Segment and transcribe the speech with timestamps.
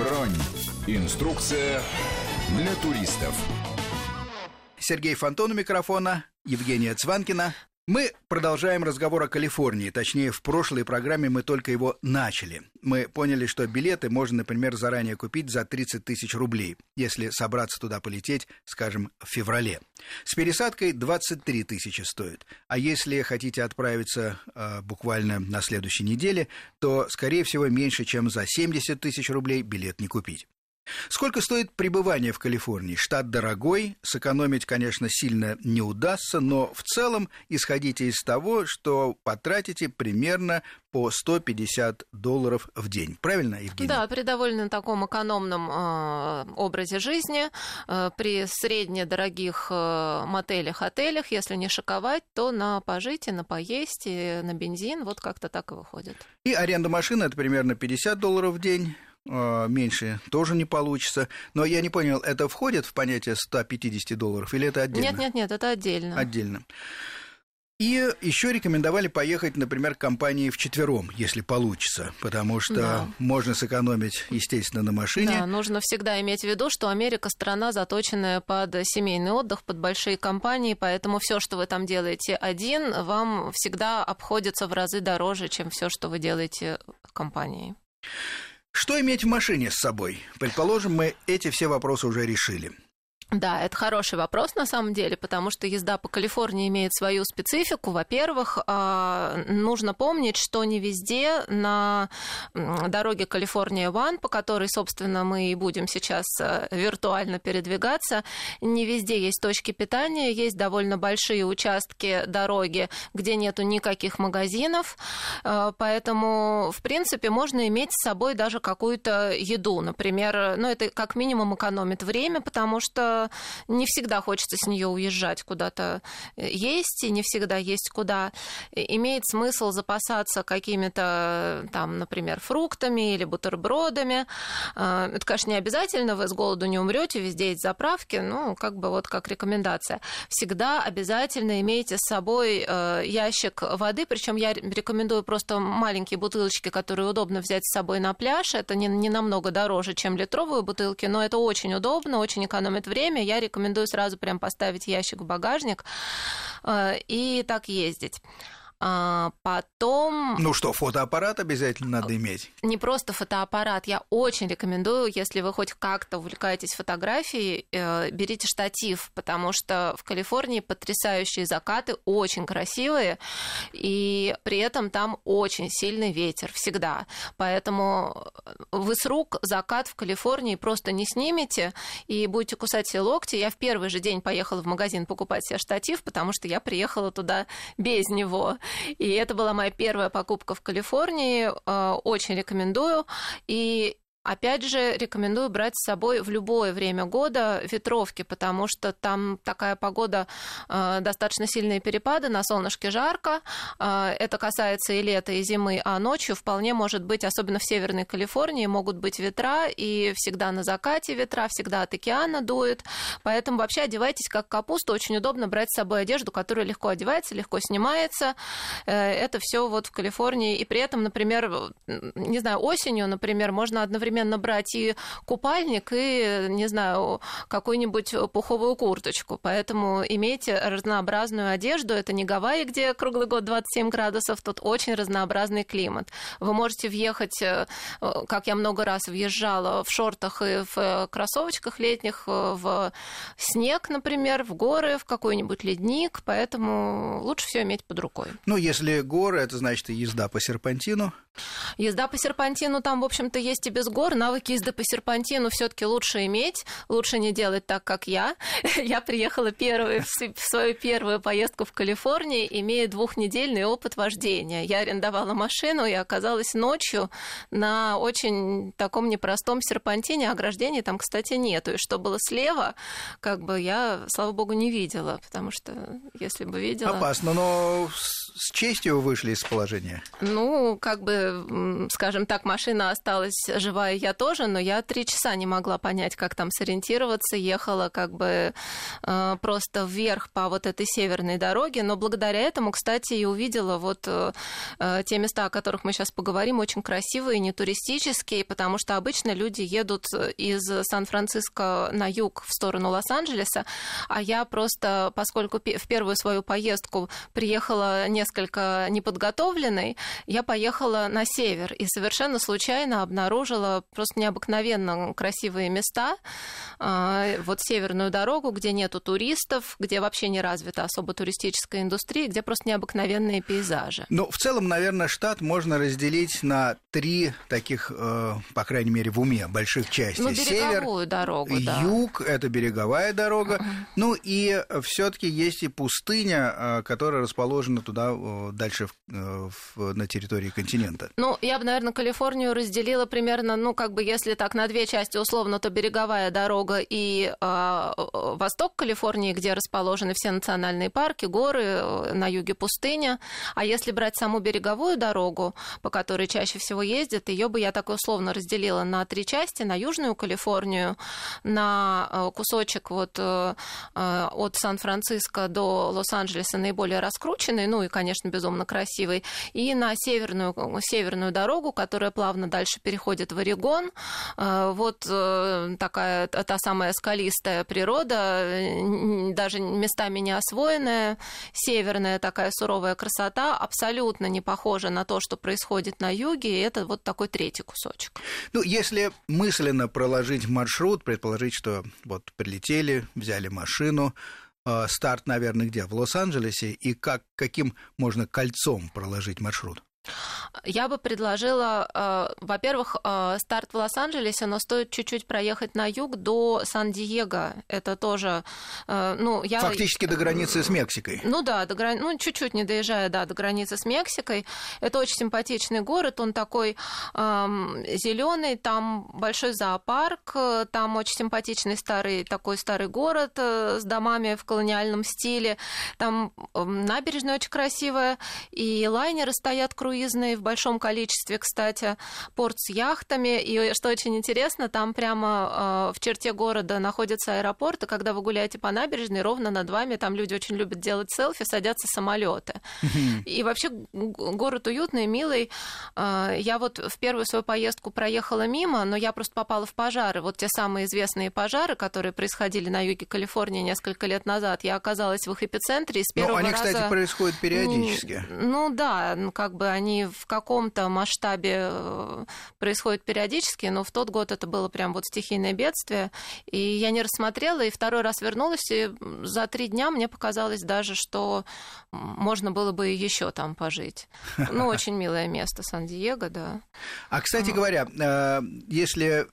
[0.00, 0.34] Бронь.
[0.86, 1.82] Инструкция
[2.56, 3.34] для туристов.
[4.78, 7.54] Сергей Фонтон у микрофона, Евгения Цванкина.
[7.86, 9.90] Мы продолжаем разговор о Калифорнии.
[9.90, 12.62] Точнее, в прошлой программе мы только его начали.
[12.82, 17.98] Мы поняли, что билеты можно, например, заранее купить за 30 тысяч рублей, если собраться туда
[18.00, 19.80] полететь, скажем, в феврале.
[20.24, 22.46] С пересадкой 23 тысячи стоит.
[22.68, 26.46] А если хотите отправиться э, буквально на следующей неделе,
[26.78, 30.46] то, скорее всего, меньше, чем за 70 тысяч рублей билет не купить.
[31.08, 32.94] Сколько стоит пребывание в Калифорнии?
[32.96, 39.88] Штат дорогой, сэкономить, конечно, сильно не удастся, но в целом исходите из того, что потратите
[39.88, 43.16] примерно по 150 долларов в день.
[43.20, 43.88] Правильно, Евгений?
[43.88, 47.48] Да, при довольно таком экономном э, образе жизни,
[47.86, 54.40] э, при среднедорогих э, мотелях, отелях, если не шиковать, то на пожитие, на поесть, и
[54.42, 56.16] на бензин, вот как-то так и выходит.
[56.44, 58.96] И аренда машины это примерно 50 долларов в день.
[59.28, 61.28] А, меньше тоже не получится.
[61.54, 65.06] Но я не понял, это входит в понятие 150 долларов или это отдельно?
[65.06, 66.18] Нет, нет, нет, это отдельно.
[66.18, 66.64] Отдельно.
[67.80, 73.08] И еще рекомендовали поехать, например, компании в четвером, если получится, потому что да.
[73.18, 75.38] можно сэкономить, естественно, на машине.
[75.38, 80.18] Да, нужно всегда иметь в виду, что Америка страна, заточенная под семейный отдых, под большие
[80.18, 85.70] компании, поэтому все, что вы там делаете один, вам всегда обходится в разы дороже, чем
[85.70, 86.78] все, что вы делаете
[87.14, 87.76] компанией.
[88.72, 90.20] Что иметь в машине с собой?
[90.38, 92.72] Предположим, мы эти все вопросы уже решили.
[93.30, 97.92] Да, это хороший вопрос на самом деле, потому что езда по Калифорнии имеет свою специфику.
[97.92, 102.08] Во-первых, а, нужно помнить, что не везде на
[102.54, 108.24] дороге Калифорния Ван, по которой, собственно, мы и будем сейчас э, виртуально передвигаться,
[108.60, 114.96] не везде есть точки питания, есть довольно большие участки дороги, где нету никаких магазинов,
[115.44, 121.14] э, поэтому, в принципе, можно иметь с собой даже какую-то еду, например, ну, это как
[121.14, 123.19] минимум экономит время, потому что
[123.68, 126.02] не всегда хочется с нее уезжать куда-то
[126.36, 128.32] э, есть, и не всегда есть куда.
[128.72, 134.26] Имеет смысл запасаться какими-то там, например, фруктами или бутербродами.
[134.74, 138.76] А, это, конечно, не обязательно, вы с голоду не умрете, везде есть заправки, ну, как
[138.76, 140.00] бы вот как рекомендация.
[140.28, 147.08] Всегда обязательно имейте с собой э, ящик воды, причем я рекомендую просто маленькие бутылочки, которые
[147.08, 148.54] удобно взять с собой на пляж.
[148.54, 153.09] Это не, не намного дороже, чем литровые бутылки, но это очень удобно, очень экономит время
[153.10, 155.84] время, я рекомендую сразу прям поставить ящик в багажник
[156.64, 158.22] э, и так ездить.
[158.82, 160.36] А потом...
[160.38, 162.50] Ну что, фотоаппарат обязательно надо иметь?
[162.62, 163.86] Не просто фотоаппарат.
[163.86, 170.04] Я очень рекомендую, если вы хоть как-то увлекаетесь фотографией, э, берите штатив, потому что в
[170.04, 173.18] Калифорнии потрясающие закаты, очень красивые,
[173.74, 177.06] и при этом там очень сильный ветер всегда.
[177.36, 178.32] Поэтому
[178.72, 181.74] вы с рук закат в Калифорнии просто не снимете
[182.06, 183.36] и будете кусать себе локти.
[183.36, 187.12] Я в первый же день поехала в магазин покупать себе штатив, потому что я приехала
[187.12, 187.46] туда
[187.76, 188.56] без него.
[188.98, 191.50] И это была моя первая покупка в Калифорнии.
[191.66, 193.06] Э, очень рекомендую.
[193.46, 199.38] И Опять же, рекомендую брать с собой в любое время года ветровки, потому что там
[199.44, 200.26] такая погода,
[200.68, 203.40] э, достаточно сильные перепады, на солнышке жарко.
[203.78, 208.04] Э, это касается и лета, и зимы, а ночью вполне может быть, особенно в Северной
[208.04, 212.84] Калифорнии, могут быть ветра, и всегда на закате ветра, всегда от океана дует.
[213.22, 214.92] Поэтому вообще одевайтесь как капуста.
[214.92, 218.34] Очень удобно брать с собой одежду, которая легко одевается, легко снимается.
[218.84, 220.58] Э, это все вот в Калифорнии.
[220.58, 224.94] И при этом, например, не знаю, осенью, например, можно одновременно одновременно брать и
[225.24, 229.38] купальник, и, не знаю, какую-нибудь пуховую курточку.
[229.40, 231.94] Поэтому имейте разнообразную одежду.
[231.94, 236.08] Это не Гавайи, где круглый год 27 градусов, тут очень разнообразный климат.
[236.40, 237.66] Вы можете въехать, э,
[238.28, 242.92] как я много раз въезжала, в шортах и в кроссовочках летних, в
[243.36, 248.28] снег, например, в горы, в какой-нибудь ледник, поэтому лучше все иметь под рукой.
[248.46, 251.12] Ну, если горы, это значит езда по серпантину.
[251.78, 253.99] Езда по серпантину там, в общем-то, есть и без гор.
[254.08, 258.36] Навыки езды по серпантину все-таки лучше иметь, лучше не делать так, как я.
[258.76, 264.64] Я приехала первую, в свою первую поездку в Калифорнии, имея двухнедельный опыт вождения.
[264.64, 267.10] Я арендовала машину и оказалась ночью
[267.50, 270.30] на очень таком непростом серпантине.
[270.30, 271.72] Ограждений там, кстати, нету.
[271.72, 272.74] И что было слева,
[273.20, 276.96] как бы я, слава богу, не видела, потому что если бы видела...
[276.96, 277.88] Опасно, но
[278.34, 280.02] с честью вышли из положения.
[280.20, 285.34] Ну, как бы скажем так, машина осталась жива и я тоже, но я три часа
[285.36, 287.36] не могла понять, как там сориентироваться.
[287.36, 288.52] Ехала как бы
[289.02, 294.04] э, просто вверх по вот этой северной дороге, но благодаря этому, кстати, и увидела вот
[294.06, 294.32] э,
[294.78, 299.32] э те места, о которых мы сейчас поговорим, очень красивые, не туристические, потому что обычно
[299.32, 300.04] люди едут
[300.36, 303.64] из Сан-Франциско на юг в сторону Лос-Анджелеса,
[304.08, 309.96] а я просто, поскольку в первую свою поездку приехала несколько неподготовленной,
[310.26, 316.16] я поехала на север и совершенно случайно обнаружила просто необыкновенно красивые места.
[316.78, 322.42] А, вот северную дорогу, где нету туристов, где вообще не развита особо туристическая индустрия, где
[322.42, 324.04] просто необыкновенные пейзажи.
[324.10, 329.18] Ну, в целом, наверное, штат можно разделить на три таких, э, по крайней мере, в
[329.18, 330.20] уме больших части.
[330.20, 331.80] Ну, береговую Север, дорогу, да.
[331.80, 333.56] Юг– это береговая дорога.
[333.56, 333.86] Uh-huh.
[333.96, 338.92] Ну, и все таки есть и пустыня, э, которая расположена туда э, дальше в,
[339.76, 341.10] в, на территории континента.
[341.16, 345.16] Ну, я бы, наверное, Калифорнию разделила примерно, ну, как бы, если так, на две части
[345.16, 352.12] условно, то береговая дорога и э, восток Калифорнии, где расположены все национальные парки, горы, э,
[352.14, 353.18] на юге пустыня.
[353.54, 357.88] А если брать саму береговую дорогу, по которой чаще всего ездят, ее бы я так
[357.88, 360.96] условно разделила на три части, на Южную Калифорнию,
[361.44, 363.54] на э, кусочек вот э,
[363.94, 367.99] от Сан-Франциско до Лос-Анджелеса наиболее раскрученный, ну и, конечно,
[368.30, 373.90] безумно красивый, и на северную, северную дорогу, которая плавно дальше переходит в Орегон.
[374.36, 378.46] Вот такая та самая скалистая природа,
[379.34, 381.18] даже местами не освоенная,
[381.52, 386.86] северная такая суровая красота, абсолютно не похожа на то, что происходит на юге, и это
[386.86, 388.20] вот такой третий кусочек.
[388.52, 394.49] Ну, если мысленно проложить маршрут, предположить, что вот прилетели, взяли машину, э,
[394.88, 395.84] старт, наверное, где?
[395.84, 399.82] В Лос-Анджелесе, и как, каким можно кольцом проложить маршрут?
[400.64, 406.16] Я бы предложила, э, во-первых, э, старт в Лос-Анджелесе, но стоит чуть-чуть проехать на юг
[406.16, 407.54] до Сан-Диего.
[407.68, 408.42] Это тоже,
[408.88, 409.60] э, ну, я...
[409.60, 411.20] Фактически до границы с Мексикой.
[411.24, 412.00] Ну да, до грани...
[412.00, 414.46] ну, чуть-чуть не доезжая, да, до границы с Мексикой.
[414.80, 416.76] Это очень симпатичный город, он такой
[417.14, 420.34] эм, зеленый, там большой зоопарк,
[420.70, 425.58] там очень симпатичный старый, такой старый город с домами в колониальном стиле,
[425.98, 428.18] там эм, набережная очень красивая,
[428.50, 431.96] и лайнеры стоят кругом круизные в большом количестве, кстати,
[432.36, 433.42] порт с яхтами.
[433.42, 438.22] И что очень интересно, там прямо э, в черте города находится аэропорт, и когда вы
[438.22, 442.60] гуляете по набережной, ровно над вами, там люди очень любят делать селфи, садятся самолеты.
[443.26, 445.50] И вообще город уютный, милый.
[445.96, 450.22] Э, я вот в первую свою поездку проехала мимо, но я просто попала в пожары.
[450.22, 454.62] Вот те самые известные пожары, которые происходили на юге Калифорнии несколько лет назад.
[454.62, 456.64] Я оказалась в их эпицентре, и с первого ну, они, раза...
[456.64, 458.24] кстати, происходят периодически.
[458.30, 462.24] Ну да, ну как бы они в каком-то масштабе э,
[462.58, 466.10] происходят периодически, но в тот год это было прям вот стихийное бедствие,
[466.46, 468.90] и я не рассмотрела, и второй раз вернулась, и
[469.22, 471.44] за три дня мне показалось даже, что
[471.90, 474.08] можно было бы еще там пожить.
[474.36, 476.60] Ну, очень милое место, Сан-Диего, да.
[477.08, 479.26] А, кстати говоря, э, если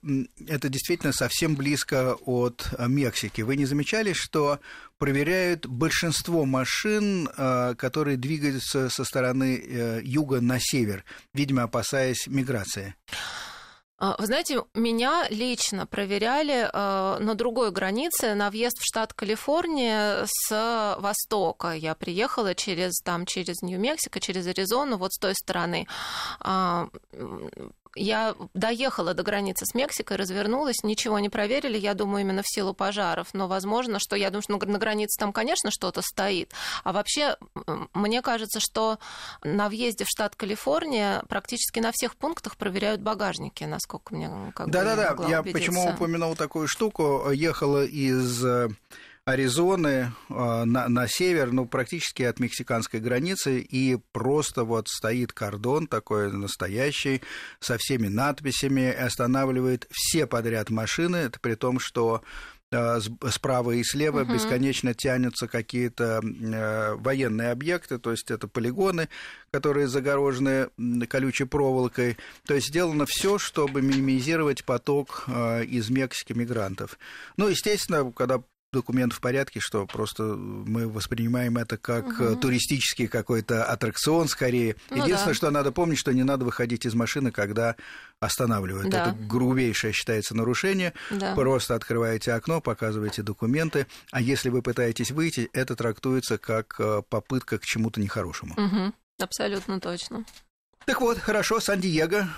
[0.48, 4.60] это действительно совсем близко от Мексики, вы не замечали, что
[4.98, 12.94] проверяют большинство машин, э, которые двигаются со стороны э, юга на север, видимо, опасаясь миграции.
[14.00, 20.24] А, вы знаете, меня лично проверяли э, на другой границе, на въезд в штат Калифорния
[20.26, 21.72] с востока.
[21.72, 25.88] Я приехала через, там, через Нью-Мексико, через Аризону, вот с той стороны.
[26.38, 26.88] А,
[27.98, 32.74] я доехала до границы с Мексикой, развернулась, ничего не проверили, я думаю, именно в силу
[32.74, 33.28] пожаров.
[33.32, 36.52] Но возможно, что я думаю, что на границе там, конечно, что-то стоит.
[36.84, 37.36] А вообще,
[37.94, 38.98] мне кажется, что
[39.42, 45.16] на въезде в штат Калифорния практически на всех пунктах проверяют багажники, насколько мне как Да-да-да,
[45.28, 47.30] я, я почему упомянул такую штуку.
[47.30, 48.68] Ехала из э,
[49.28, 55.86] Аризоны а, на, на север, ну, практически от мексиканской границы, и просто вот стоит кордон
[55.86, 57.20] такой настоящий,
[57.60, 62.22] со всеми надписями, останавливает все подряд машины, это при том, что
[62.72, 64.32] а, справа и слева угу.
[64.32, 69.10] бесконечно тянутся какие-то э, военные объекты, то есть это полигоны,
[69.50, 70.70] которые загорожены
[71.06, 72.16] колючей проволокой.
[72.46, 76.98] То есть сделано все, чтобы минимизировать поток из Мексики мигрантов.
[77.36, 82.36] Ну, естественно, когда документ в порядке, что просто мы воспринимаем это как угу.
[82.36, 84.76] туристический какой-то аттракцион скорее.
[84.90, 85.34] Ну, Единственное, да.
[85.34, 87.76] что надо помнить, что не надо выходить из машины, когда
[88.20, 88.90] останавливают.
[88.90, 89.08] Да.
[89.08, 90.92] Это грубейшее считается нарушение.
[91.10, 91.34] Да.
[91.34, 97.58] Просто открываете окно, показываете документы, а если вы пытаетесь выйти, это трактуется как э, попытка
[97.58, 98.54] к чему-то нехорошему.
[98.54, 98.92] Угу.
[99.20, 100.24] Абсолютно точно.
[100.84, 102.28] Так вот, хорошо, Сан-Диего.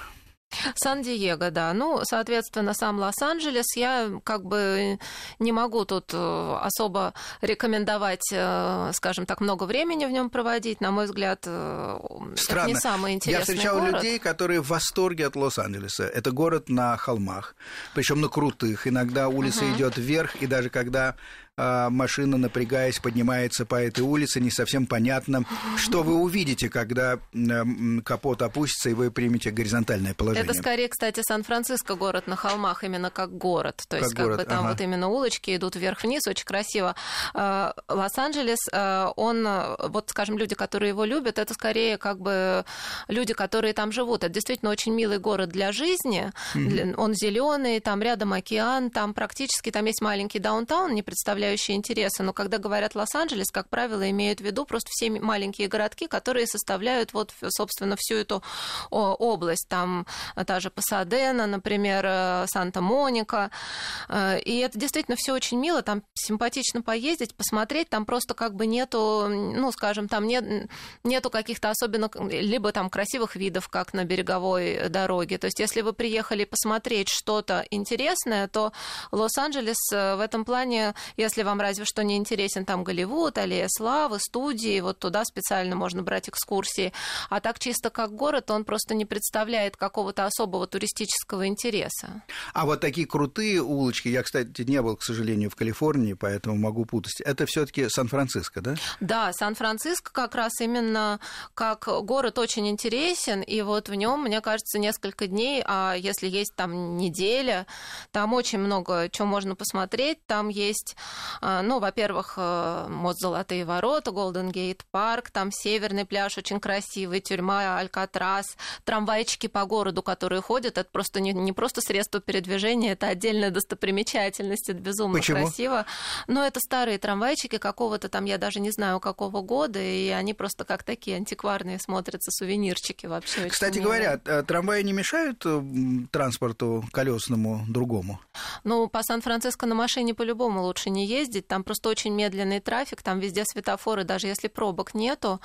[0.74, 1.72] Сан-Диего, да.
[1.72, 3.76] Ну, соответственно, сам Лос-Анджелес.
[3.76, 4.98] Я как бы
[5.38, 10.80] не могу тут э, особо рекомендовать, э, скажем так, много времени в нем проводить.
[10.80, 12.30] На мой взгляд, Странно.
[12.36, 13.94] это не самый интересный Я встречал город.
[13.94, 16.04] людей, которые в восторге от Лос-Анджелеса.
[16.04, 17.54] Это город на холмах,
[17.94, 18.86] причем на крутых.
[18.86, 19.74] Иногда улица угу.
[19.74, 21.16] идет вверх, и даже когда
[21.90, 25.44] машина, напрягаясь, поднимается по этой улице, не совсем понятно,
[25.76, 27.18] что вы увидите, когда
[28.04, 30.44] капот опустится, и вы примете горизонтальное положение.
[30.44, 33.82] Это скорее, кстати, Сан-Франциско город на холмах, именно как город.
[33.88, 34.70] То есть, как, как бы там ага.
[34.70, 36.94] вот именно улочки идут вверх-вниз, очень красиво.
[37.34, 39.46] А, Лос-Анджелес, а, он,
[39.88, 42.64] вот, скажем, люди, которые его любят, это скорее как бы
[43.08, 44.24] люди, которые там живут.
[44.24, 46.32] Это действительно очень милый город для жизни.
[46.54, 46.94] Mm-hmm.
[46.96, 52.22] Он зеленый, там рядом океан, там практически там есть маленький даунтаун, не представляю составляющие интереса,
[52.22, 57.12] но когда говорят Лос-Анджелес, как правило, имеют в виду просто все маленькие городки, которые составляют
[57.12, 58.42] вот, собственно, всю эту
[58.90, 59.66] область.
[59.68, 60.06] Там
[60.46, 63.50] та же Пасадена, например, э, Санта-Моника.
[64.08, 68.66] Э, и это действительно все очень мило, там симпатично поездить, посмотреть, там просто как бы
[68.66, 70.68] нету, ну, скажем, там нет,
[71.04, 75.38] нету каких-то особенно, либо там красивых видов, как на береговой дороге.
[75.38, 78.72] То есть если вы приехали посмотреть что-то интересное, то
[79.12, 83.66] Лос-Анджелес э, в этом плане, если если вам разве что не интересен там Голливуд, аллея
[83.70, 86.92] славы, студии, вот туда специально можно брать экскурсии.
[87.30, 92.22] А так чисто как город он просто не представляет какого-то особого туристического интереса.
[92.52, 96.84] А вот такие крутые улочки, я, кстати, не был, к сожалению, в Калифорнии, поэтому могу
[96.84, 97.22] путать.
[97.22, 98.74] Это все-таки Сан-Франциско, да?
[99.00, 101.20] Да, Сан-Франциско как раз именно
[101.54, 106.54] как город очень интересен, и вот в нем, мне кажется, несколько дней, а если есть
[106.54, 107.66] там неделя,
[108.12, 110.18] там очень много чего можно посмотреть.
[110.26, 110.96] Там есть
[111.40, 117.78] ну, во-первых, э, мост Золотые ворота, Голден Гейт Парк, там Северный пляж очень красивый, тюрьма
[117.78, 123.50] Алькатрас, трамвайчики по городу, которые ходят, это просто не, не просто средство передвижения, это отдельная
[123.50, 125.38] достопримечательность, это безумно Почему?
[125.38, 125.86] красиво.
[126.26, 130.64] Но это старые трамвайчики какого-то там, я даже не знаю, какого года, и они просто
[130.64, 133.48] как такие антикварные смотрятся, сувенирчики вообще.
[133.48, 135.62] Кстати говоря, э, трамваи не мешают э,
[136.10, 138.20] транспорту колесному другому?
[138.64, 143.18] Ну, по Сан-Франциско на машине по-любому лучше не ездить, там просто очень медленный трафик, там
[143.18, 145.40] везде светофоры, даже если пробок нету,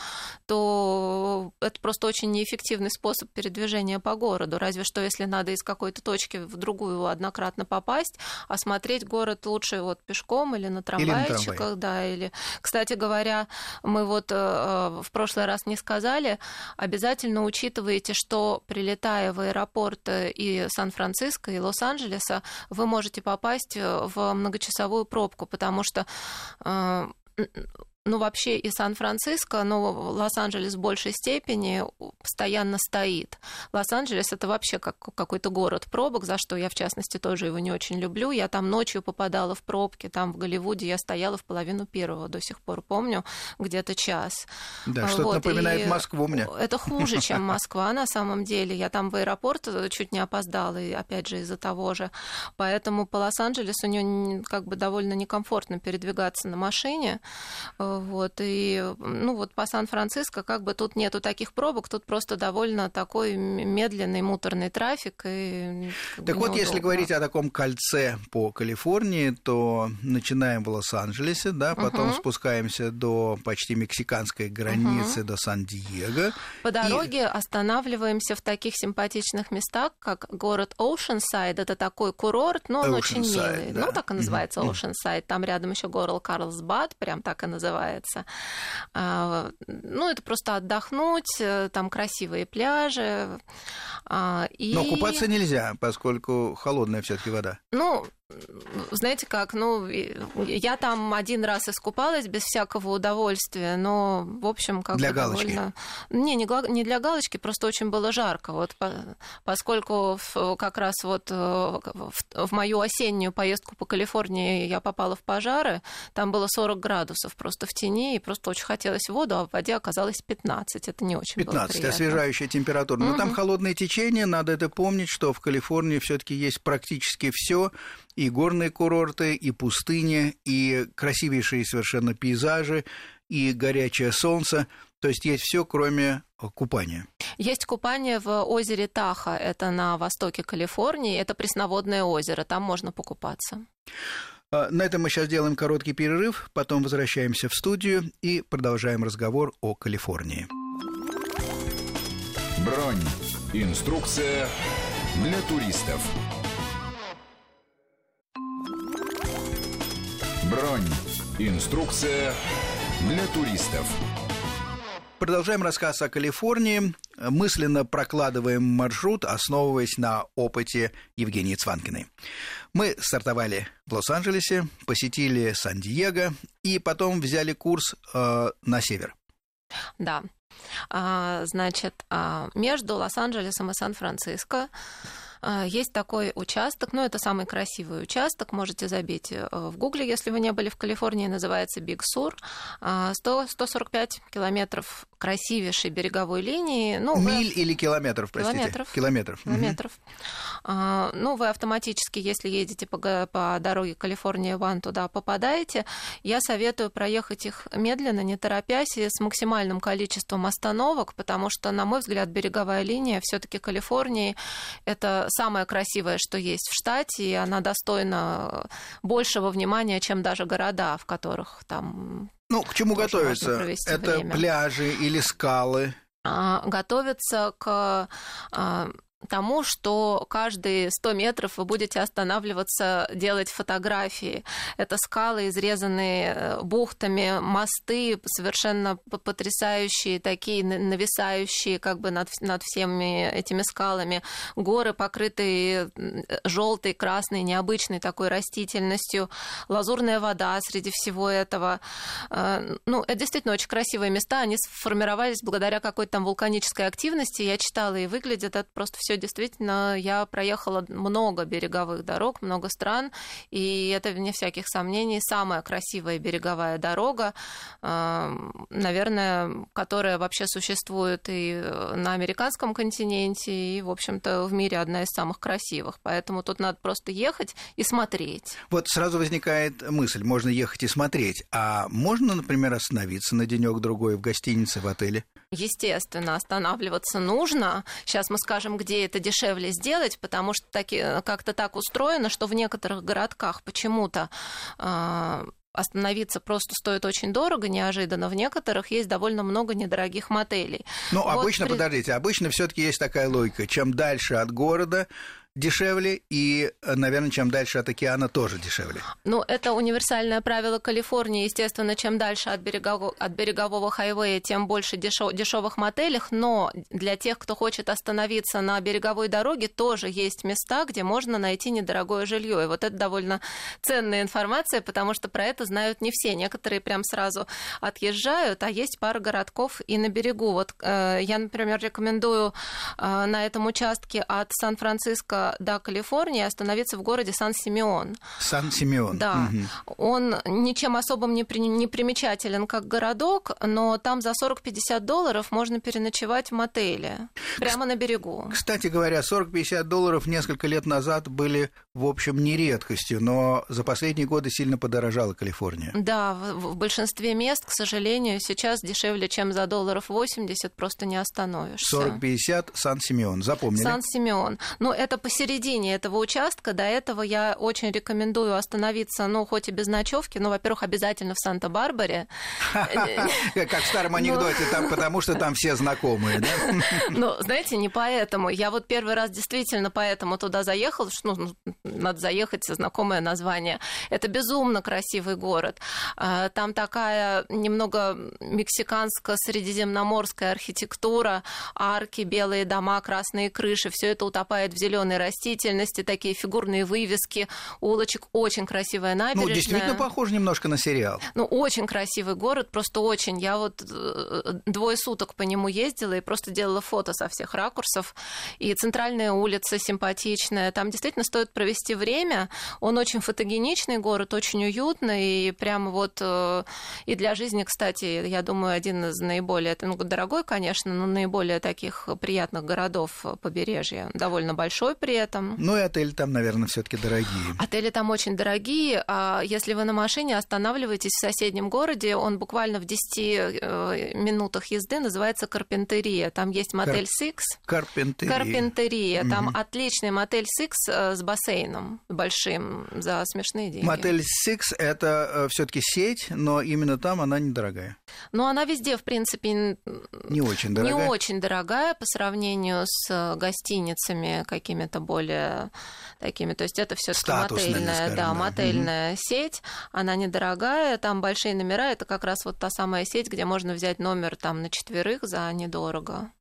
[0.45, 6.01] то это просто очень неэффективный способ передвижения по городу, разве что если надо из какой-то
[6.01, 12.05] точки в другую однократно попасть, осмотреть город лучше вот пешком или на трамвайчиках, или да,
[12.05, 12.31] или,
[12.61, 13.47] кстати говоря,
[13.83, 16.39] мы вот э, в прошлый раз не сказали,
[16.77, 25.05] обязательно учитывайте, что прилетая в аэропорт и Сан-Франциско, и Лос-Анджелеса, вы можете попасть в многочасовую
[25.05, 26.05] пробку, потому что
[26.65, 27.07] э,
[28.05, 31.83] ну, вообще и Сан-Франциско, но Лос-Анджелес в большей степени
[32.21, 33.39] постоянно стоит.
[33.73, 37.71] Лос-Анджелес это вообще как какой-то город пробок, за что я, в частности, тоже его не
[37.71, 38.29] очень люблю.
[38.29, 42.39] Я там ночью попадала в пробки, там в Голливуде я стояла в половину первого, до
[42.41, 43.25] сих пор помню,
[43.57, 44.47] где-то час.
[44.85, 46.47] Да, что-то вот, напоминает Москву мне.
[46.59, 48.75] Это хуже, чем Москва на самом деле.
[48.75, 52.11] Я там в аэропорт чуть не опоздала, и опять же из-за того же.
[52.55, 57.19] Поэтому по Лос-Анджелесу как бы довольно некомфортно передвигаться на машине
[57.99, 62.89] вот, и, ну, вот по Сан-Франциско как бы тут нету таких пробок, тут просто довольно
[62.89, 65.23] такой медленный, муторный трафик.
[65.25, 65.91] И
[66.25, 72.09] так вот, если говорить о таком кольце по Калифорнии, то начинаем в Лос-Анджелесе, да, потом
[72.09, 72.15] угу.
[72.15, 75.27] спускаемся до почти мексиканской границы, угу.
[75.27, 76.31] до Сан-Диего.
[76.63, 77.21] По дороге и...
[77.21, 83.21] останавливаемся в таких симпатичных местах, как город Оушенсайд, это такой курорт, но он Oceanside, очень
[83.21, 83.71] милый.
[83.71, 83.85] Да.
[83.85, 85.27] Ну, так и называется Оушенсайд.
[85.27, 88.25] Там рядом еще город Карлсбад, прям так и называется называется.
[88.93, 93.39] А, ну, это просто отдохнуть, э, там красивые пляжи.
[94.05, 94.73] А, и...
[94.73, 97.59] Но купаться нельзя, поскольку холодная все-таки вода.
[97.71, 98.05] Ну,
[98.91, 104.97] знаете как, ну, я там один раз искупалась без всякого удовольствия, но, в общем, как
[104.97, 105.45] Для галочки?
[105.45, 105.73] Довольно...
[106.09, 108.75] Не, не, не для галочки, просто очень было жарко, вот,
[109.43, 110.19] поскольку
[110.57, 115.83] как раз вот э, в, в мою осеннюю поездку по Калифорнии я попала в пожары,
[116.13, 119.75] там было 40 градусов просто в тени, и просто очень хотелось воду, а в воде
[119.75, 123.17] оказалось 15, это не очень 15, было освежающая температура, но угу.
[123.17, 127.71] там холодное течение, надо это помнить, что в Калифорнии все таки есть практически все
[128.15, 132.85] и горные курорты, и пустыни, и красивейшие совершенно пейзажи,
[133.29, 134.67] и горячее солнце.
[134.99, 137.07] То есть есть все, кроме э, купания.
[137.37, 143.65] Есть купание в озере Таха, это на востоке Калифорнии, это пресноводное озеро, там можно покупаться.
[144.51, 149.53] А, на этом мы сейчас делаем короткий перерыв, потом возвращаемся в студию и продолжаем разговор
[149.61, 150.47] о Калифорнии.
[152.65, 153.03] Бронь.
[153.53, 154.47] Инструкция
[155.23, 156.01] для туристов.
[160.55, 160.87] Бронь.
[161.37, 162.33] Инструкция
[163.09, 163.85] для туристов.
[165.19, 166.95] Продолжаем рассказ о Калифорнии.
[167.17, 172.07] Мысленно прокладываем маршрут, основываясь на опыте Евгении Цванкиной.
[172.73, 176.33] Мы стартовали в Лос-Анджелесе, посетили Сан-Диего
[176.63, 179.13] и потом взяли курс э, на север.
[179.99, 180.23] Да.
[180.89, 184.69] А, значит, а, между Лос-Анджелесом и Сан-Франциско
[185.67, 190.39] есть такой участок, ну, это самый красивый участок, можете забить э, в гугле, если вы
[190.39, 192.35] не были в Калифорнии, называется Биг Сур,
[192.79, 196.97] 100, 145 километров красивейшей береговой линии.
[196.97, 197.61] Ну, Миль вы...
[197.61, 198.57] или километров, простите?
[198.57, 198.91] Километров.
[198.93, 199.43] Километров.
[199.43, 199.91] Километров.
[200.63, 201.17] Угу.
[201.17, 205.85] Ну, вы автоматически, если едете по, по дороге Калифорния-Ван, туда попадаете.
[206.23, 211.85] Я советую проехать их медленно, не торопясь, и с максимальным количеством остановок, потому что, на
[211.85, 214.35] мой взгляд, береговая линия все таки Калифорнии—
[214.85, 218.67] это самое красивое, что есть в штате, и она достойна
[219.03, 223.67] большего внимания, чем даже города, в которых там ну, к чему готовиться?
[223.87, 224.31] Это время.
[224.31, 225.93] пляжи или скалы?
[226.23, 228.09] А, готовиться к
[228.51, 228.89] а,
[229.25, 234.43] тому, что каждые 100 метров вы будете останавливаться, делать фотографии.
[234.77, 243.29] Это скалы, изрезанные э, бухтами, мосты совершенно потрясающие, такие нависающие как бы над, над всеми
[243.29, 244.21] этими скалами,
[244.55, 245.89] горы, покрытые
[246.43, 249.29] желтой, красной, необычной такой растительностью,
[249.67, 251.79] лазурная вода среди всего этого.
[252.29, 257.41] Э, ну, это действительно очень красивые места, они сформировались благодаря какой-то там вулканической активности.
[257.41, 263.11] Я читала, и выглядит это просто все действительно я проехала много береговых дорог, много стран,
[263.51, 267.33] и это, вне всяких сомнений, самая красивая береговая дорога,
[267.81, 271.61] наверное, которая вообще существует и
[271.95, 275.99] на американском континенте, и, в общем-то, в мире одна из самых красивых.
[276.01, 278.55] Поэтому тут надо просто ехать и смотреть.
[278.69, 284.21] Вот сразу возникает мысль, можно ехать и смотреть, а можно, например, остановиться на денек-другой в
[284.21, 285.23] гостинице, в отеле?
[285.51, 287.85] Естественно, останавливаться нужно.
[288.05, 292.53] Сейчас мы скажем, где это дешевле сделать, потому что таки, как-то так устроено, что в
[292.53, 294.29] некоторых городках почему-то
[294.77, 298.29] э, остановиться просто стоит очень дорого, неожиданно.
[298.29, 300.85] В некоторых есть довольно много недорогих мотелей.
[301.11, 301.73] Ну, вот обычно, при...
[301.73, 303.67] подождите, обычно все-таки есть такая логика.
[303.67, 305.07] Чем дальше от города,
[305.55, 309.01] дешевле, и, наверное, чем дальше от океана тоже дешевле.
[309.23, 311.45] Ну, это универсальное правило Калифорнии.
[311.45, 316.31] Естественно, чем дальше от, берегового, от берегового хайвея, тем больше дешев, дешевых мотелях.
[316.31, 321.71] Но для тех, кто хочет остановиться на береговой дороге, тоже есть места, где можно найти
[321.71, 322.63] недорогое жилье.
[322.63, 323.39] И вот это довольно
[323.81, 326.35] ценная информация, потому что про это знают не все.
[326.35, 327.47] Некоторые прям сразу
[327.79, 330.51] отъезжают, а есть пара городков и на берегу.
[330.51, 332.53] Вот э, я, например, рекомендую
[332.97, 338.15] э, на этом участке от Сан-Франциско до Калифорнии остановиться в городе Сан-Симеон.
[338.39, 339.17] Сан-Симеон.
[339.17, 339.49] Да.
[339.85, 339.95] Угу.
[339.97, 345.79] Он ничем особым не, при, не примечателен как городок, но там за 40-50 долларов можно
[345.79, 348.49] переночевать в мотеле, прямо на берегу.
[348.51, 354.27] Кстати говоря, 40-50 долларов несколько лет назад были, в общем, не редкостью, но за последние
[354.27, 355.91] годы сильно подорожала Калифорния.
[355.93, 361.17] Да, в, в большинстве мест, к сожалению, сейчас дешевле, чем за долларов 80, просто не
[361.17, 361.97] остановишься.
[361.97, 363.83] 40-50 Сан-Симеон, запомнили?
[363.83, 364.59] Сан-Симеон.
[364.79, 366.73] Ну, это по середине этого участка.
[366.73, 371.39] До этого я очень рекомендую остановиться, ну, хоть и без ночевки, но, во-первых, обязательно в
[371.39, 372.27] Санта-Барбаре.
[372.73, 376.47] Как в старом анекдоте, там, потому что там все знакомые, да?
[377.09, 378.49] Ну, знаете, не поэтому.
[378.49, 383.79] Я вот первый раз действительно поэтому туда заехала, что ну, надо заехать, знакомое название.
[384.09, 385.79] Это безумно красивый город.
[386.17, 391.43] А, там такая немного мексиканско-средиземноморская архитектура,
[391.75, 397.47] арки, белые дома, красные крыши, все это утопает в зеленой растительности, такие фигурные вывески
[397.81, 399.47] улочек, очень красивая набережная.
[399.47, 401.19] Ну, действительно похоже немножко на сериал.
[401.33, 403.39] Ну, очень красивый город, просто очень.
[403.39, 408.15] Я вот э, двое суток по нему ездила и просто делала фото со всех ракурсов.
[408.59, 410.71] И центральная улица симпатичная.
[410.71, 412.49] Там действительно стоит провести время.
[412.79, 415.47] Он очень фотогеничный город, очень уютный.
[415.47, 416.63] И прямо вот э,
[417.05, 422.07] и для жизни, кстати, я думаю, один из наиболее, ну, дорогой, конечно, но наиболее таких
[422.19, 424.09] приятных городов побережья.
[424.13, 425.53] Довольно большой при этом.
[425.59, 427.55] Ну и отели там, наверное, все-таки дорогие.
[427.59, 429.03] Отели там очень дорогие.
[429.07, 434.65] А если вы на машине останавливаетесь в соседнем городе, он буквально в 10 э, минутах
[434.71, 436.31] езды называется Карпентерия.
[436.31, 437.35] Там есть мотель Six.
[437.67, 438.33] Карпентерия.
[438.33, 439.21] Карпентерия.
[439.21, 439.29] Угу.
[439.29, 443.85] Там отличный мотель Six э, с бассейном большим за смешные деньги.
[443.85, 447.95] Мотель Six это э, все-таки сеть, но именно там она недорогая.
[448.31, 449.77] Ну, она везде, в принципе,
[450.29, 451.03] не очень дорогая.
[451.03, 455.71] Не очень дорогая по сравнению с гостиницами какими-то какими-то более
[456.19, 456.53] такими.
[456.53, 459.19] То есть это все-таки мотельная, скажем, да, мотельная угу.
[459.21, 459.61] сеть.
[459.91, 461.91] Она недорогая, там большие номера.
[461.91, 465.51] Это как раз вот та самая сеть, где можно взять номер там на четверых за
[465.53, 466.31] недорого.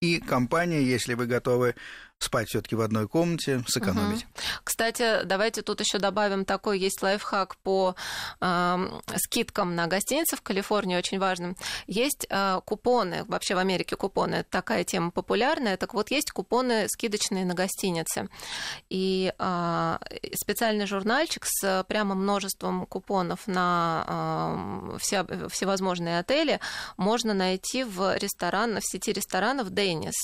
[0.00, 1.74] И компания, если вы готовы
[2.18, 4.24] спать все-таки в одной комнате, сэкономить.
[4.24, 4.30] Угу.
[4.64, 7.94] Кстати, давайте тут еще добавим такой есть лайфхак по
[8.40, 11.56] э, скидкам на гостиницы в Калифорнии, очень важным.
[11.86, 15.76] Есть э, купоны, вообще в Америке купоны, такая тема популярная.
[15.76, 18.28] Так вот, есть купоны скидочные на гостиницы.
[18.90, 19.98] И э,
[20.34, 26.58] специальный журнальчик с прямо множеством купонов на э, все, всевозможные отели
[26.96, 30.16] можно найти в ресторанах, в сети ресторанов Деннис.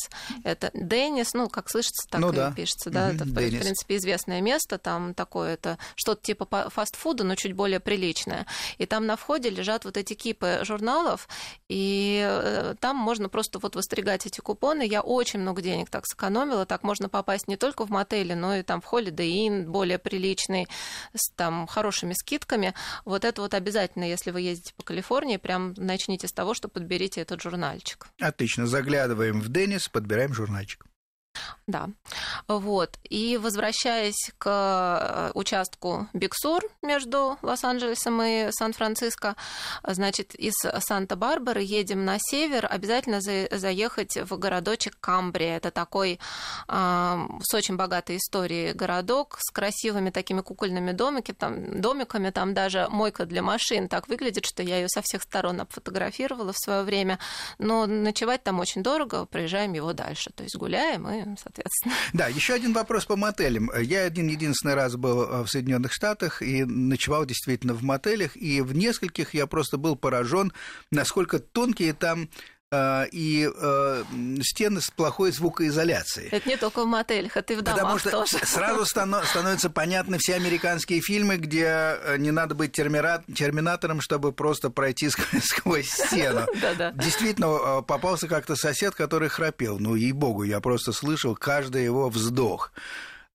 [0.42, 2.53] Это Деннис, ну, как слышно, слышится, так ну, и да.
[2.53, 3.61] пишется, да, угу, это, Денис.
[3.61, 8.47] в принципе, известное место, там такое это что-то типа фастфуда, но чуть более приличное.
[8.79, 11.29] И там на входе лежат вот эти кипы журналов,
[11.68, 14.87] и э, там можно просто вот востригать эти купоны.
[14.87, 18.62] Я очень много денег так сэкономила, так можно попасть не только в мотели, но и
[18.62, 20.68] там в Holiday Inn, более приличный,
[21.14, 22.75] с там хорошими скидками.
[23.05, 27.20] Вот это вот обязательно, если вы ездите по Калифорнии, прям начните с того, что подберите
[27.20, 28.07] этот журнальчик.
[28.20, 30.87] Отлично, заглядываем в Деннис, подбираем журнальчик.
[31.66, 31.88] Да,
[32.47, 32.99] вот.
[33.09, 39.35] И возвращаясь к э, участку Биксур между Лос-Анджелесом и Сан-Франциско,
[39.83, 45.57] значит, из Санта-Барбары едем на север, обязательно заехать в городочек Камбрия.
[45.57, 46.20] Это такой
[46.68, 52.88] э, с очень богатой историей городок, с красивыми такими кукольными домики, там, домиками, там даже
[52.90, 57.18] мойка для машин так выглядит, что я ее со всех сторон обфотографировала в свое время.
[57.59, 60.31] Но ночевать там очень дорого, проезжаем его дальше.
[60.31, 61.94] То есть гуляем и соответственно.
[62.12, 63.70] Да, еще один вопрос по мотелям.
[63.80, 68.60] Я один единственный раз был э, в Соединенных Штатах и ночевал действительно в мотелях, и
[68.60, 70.52] в нескольких я просто был поражен,
[70.90, 72.28] насколько тонкие там
[73.12, 74.04] и э,
[74.42, 76.28] стены с плохой звукоизоляцией.
[76.30, 78.46] Это не только в мотелях, это и в домах Потому что тоже.
[78.46, 85.10] сразу становятся понятны все американские фильмы, где э, не надо быть терминатором, чтобы просто пройти
[85.42, 86.46] сквозь стену.
[86.94, 89.78] Действительно, попался как-то сосед, который храпел.
[89.78, 92.72] Ну, ей-богу, я просто слышал каждый его вздох.